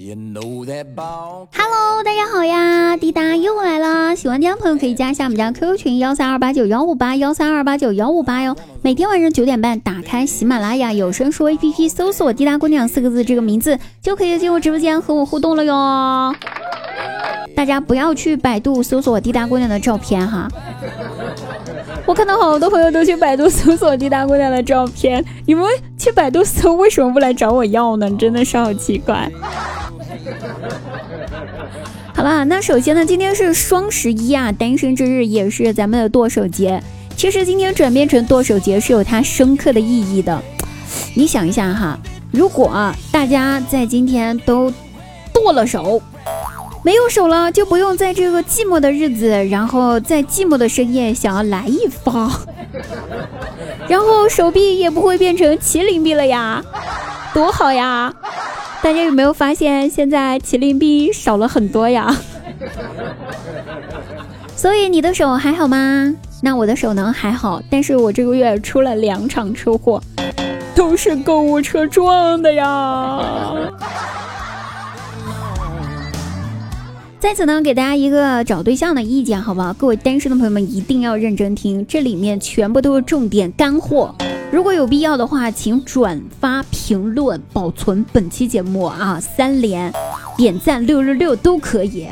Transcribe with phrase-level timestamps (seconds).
[0.00, 0.64] Hello，
[2.04, 4.14] 大家好呀，滴答又来了。
[4.14, 8.56] 喜欢滴答朋友可以加一下我们家 QQ 群幺三二八九幺五八幺三二八九幺五八哟。
[8.80, 16.32] 每天晚上九点半，打开喜马拉雅有声书 APP，搜索“滴答姑娘”四个字这个名字，就可以进入直播间和我互动了哟。
[17.56, 20.46] 大家不要去百度搜索滴答姑娘的照片哈。
[22.06, 25.66] 我看到好多朋友都去百度搜索滴答姑娘的照片，你们
[25.98, 28.08] 去百度搜为什么不来找我要呢？
[28.12, 29.28] 真的是好奇怪。
[32.18, 36.82] 好啦，那首先呢，今天是双十一啊，单身之日也是咱们的剁手节。
[37.16, 40.42] 其实今天转变成剁手节是有它深刻的意义的。
[41.14, 41.96] 你想一下哈，
[42.32, 44.72] 如果大家在今天都
[45.32, 46.02] 剁了手，
[46.82, 52.28] 没有手了，就不用在这个寂寞的日子，然后在寂寞的深夜想要来一发，
[53.86, 56.64] 然后手臂也不会变成麒麟臂了呀，
[57.32, 58.12] 多好呀！
[58.82, 62.14] 大家有没有发现，现在麒麟臂少了很多呀？
[64.54, 66.14] 所以你的手还好吗？
[66.42, 67.12] 那我的手呢？
[67.16, 70.00] 还好，但是我这个月出了两场车祸，
[70.74, 73.20] 都是购物车撞的呀。
[77.18, 79.72] 在此呢，给大家一个找对象的意见，好不好？
[79.72, 84.14] 各位单身的朋友们一定要认真听，这里面全部都是重点干货。
[84.50, 89.92] 如果有必要的话，请转发、评论、保存本期节目啊，三连、
[90.38, 92.08] 点赞六六六都可以。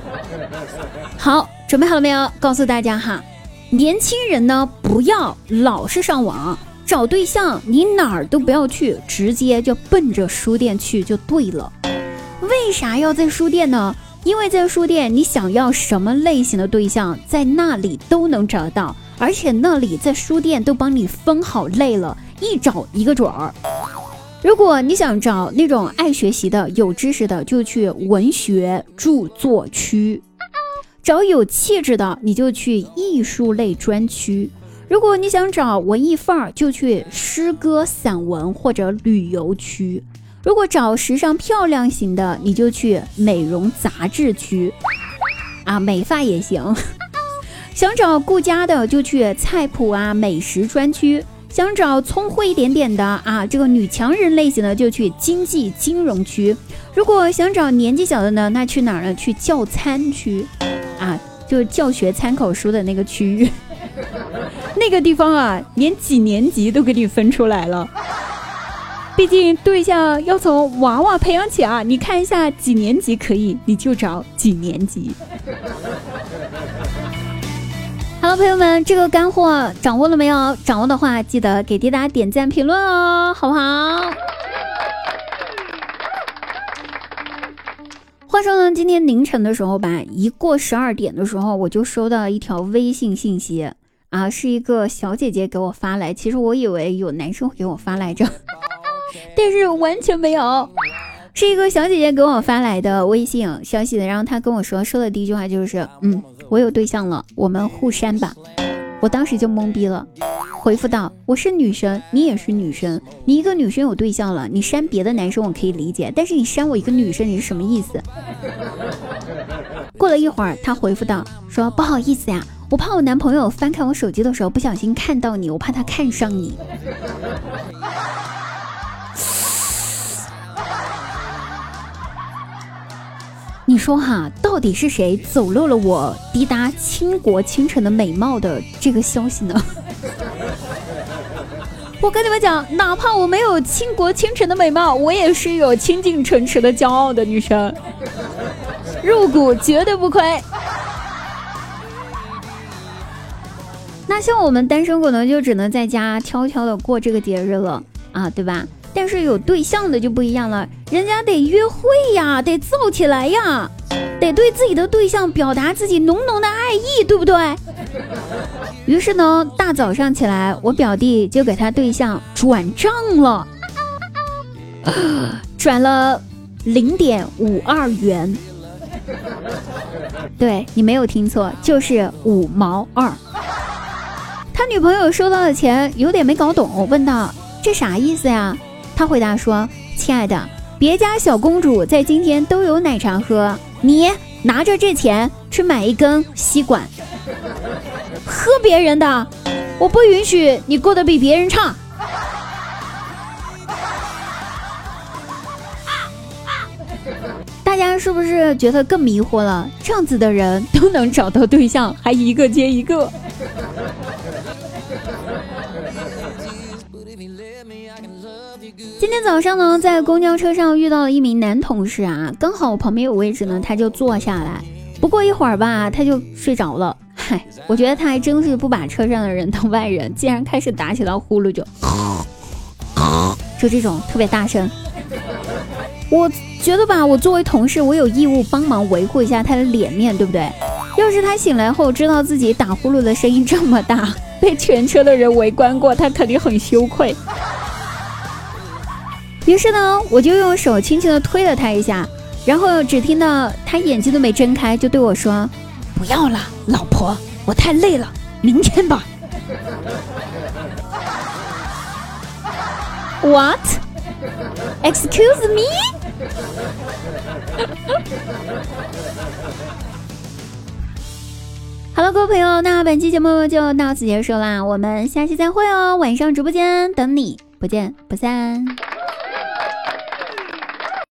[1.16, 2.30] 好，准备好了没有？
[2.38, 3.22] 告诉大家哈，
[3.70, 11.72] 年轻人呢，不要老是上网找对象，你哪儿都不要去，直接就奔着书店去就对了。
[12.42, 13.94] 为啥要在书店呢？
[14.24, 23.54] 因为在书店，你想要什么类型的对象，在那里都能找到，而且那里在书店都帮你分好类了，一找一个准儿。
[24.42, 30.18] 如果你想找那种爱学习的、有知识的，就去文学著作区；
[31.02, 34.48] 找有气质的，你就去艺术类专区；
[34.88, 40.02] 如果你想找文艺范儿，就去诗歌、散文或者旅游区。
[40.42, 44.72] 如果找时尚漂亮型的，你就去美容杂志区，
[45.66, 46.74] 啊，美发也行。
[47.80, 51.18] 想找顾家的，就去菜谱啊美食专区；
[51.48, 56.54] 想找聪慧一点点的啊，这个女强人类型的，就去经济金融区。
[56.94, 59.14] 如果想找年纪小的呢，那去哪儿呢？
[59.14, 60.44] 去教餐区，
[60.98, 61.18] 啊，
[61.48, 63.50] 就是教学参考书的那个区域。
[64.76, 67.88] 那个地方啊，连几年级都给你分出来了。
[69.16, 71.82] 毕竟对象要从娃娃培养起啊！
[71.82, 75.10] 你看一下几年级可以，你就找几年级。
[78.36, 80.56] 朋友们，这个干货掌握了没有？
[80.64, 84.10] 掌握的话，记得给滴答点赞评论哦，好不好？
[88.26, 93.70] 话说呢，今天凌晨的时候吧，一过十二点的时候，我就收到一条微信信息
[94.10, 96.14] 啊，是一个小姐姐给我发来。
[96.14, 98.24] 其实我以为有男生给我发来着。
[99.36, 100.42] 但是完全没有，
[101.40, 108.34] 是一个小姐姐给我发来的微信消息的，然后她跟我说，说的第一句话就是，嗯，我有对象了，我们互删吧。
[109.00, 110.06] 我当时就懵逼了，
[110.52, 117.98] 回复道，我是女生，你也是女生，你一个女生有对象了，你删别的男生我可以理解，但是你删我一个女生，你是什么意思？
[119.96, 126.58] 过了一会儿，她回复道，说不好意思呀，我怕我男朋友翻看我手机的时候不小心看到你，我怕他看上你。
[133.70, 139.54] 你说哈，到底是谁走漏了我滴答倾国倾城的美貌的这个消息呢？
[142.02, 147.72] 我跟你们讲，哪怕我没有倾国倾城的美貌，我也是有倾尽城池的骄傲的女生，
[149.04, 150.42] 入股绝对不亏。
[154.08, 157.80] 那像我们单身狗呢，就只能在家悄悄的过这个节日了
[158.10, 158.66] 啊，对吧？
[158.92, 163.70] 但是有对象的就不一样了，人家得约会呀，得造起来呀，
[164.20, 167.34] 得对自己的对象表达自己浓浓的爱意，对不对？
[168.86, 173.46] 于是呢，大早上起来，我表弟就给他对象转账了，
[175.56, 176.20] 转了
[176.64, 178.36] 零点五二元，
[180.36, 183.12] 对你没有听错，就是五毛二。
[184.52, 187.32] 他女朋友收到的钱有点没搞懂，问道
[187.62, 188.56] ：“这啥意思呀？”
[189.00, 189.66] 他回答说
[189.96, 190.38] ：“亲爱的，
[190.78, 194.10] 别家小公主在今天都有奶茶喝，你
[194.42, 196.86] 拿着这钱去买一根吸管，
[198.26, 199.26] 喝别人的，
[199.78, 201.74] 我不允许你过得比别人差。”
[207.64, 209.66] 大家是不是觉得更迷惑了？
[209.82, 213.10] 这样子的人都能找到对象，还一个接一个。
[219.00, 224.62] 今天早上呢，在公交车上遇到了一名男同事啊，刚好我旁边有位置呢，他就坐下来。
[225.00, 226.94] 不过一会儿吧，他就睡着了。
[227.14, 231.64] 嗨，我觉得他还真是不把车上的人当外人，竟然开始打起了呼噜，就
[233.58, 234.68] 就这种特别大声。
[236.10, 236.30] 我
[236.62, 240.46] 觉得吧，我作为同事，我有义务帮忙维护一下他的脸面，对不对？
[240.98, 247.16] 要是他醒来后知道自己打呼噜的声音这么大， 被全车的人围观过，他肯定很羞愧。
[249.50, 252.06] 于是呢，我就用手轻轻的推了他一下，
[252.46, 255.50] 然后只听到他眼睛都没睁开，就对我说
[255.98, 258.08] ：“不要了，老婆，我太累了，
[258.42, 259.02] 明天吧。”
[263.22, 263.58] What?
[264.84, 265.62] Excuse me?
[271.96, 278.64] Hello，各位朋友，那本期节目就到此结束啦，我们下期再会哦，晚上直播间等你，不见不散。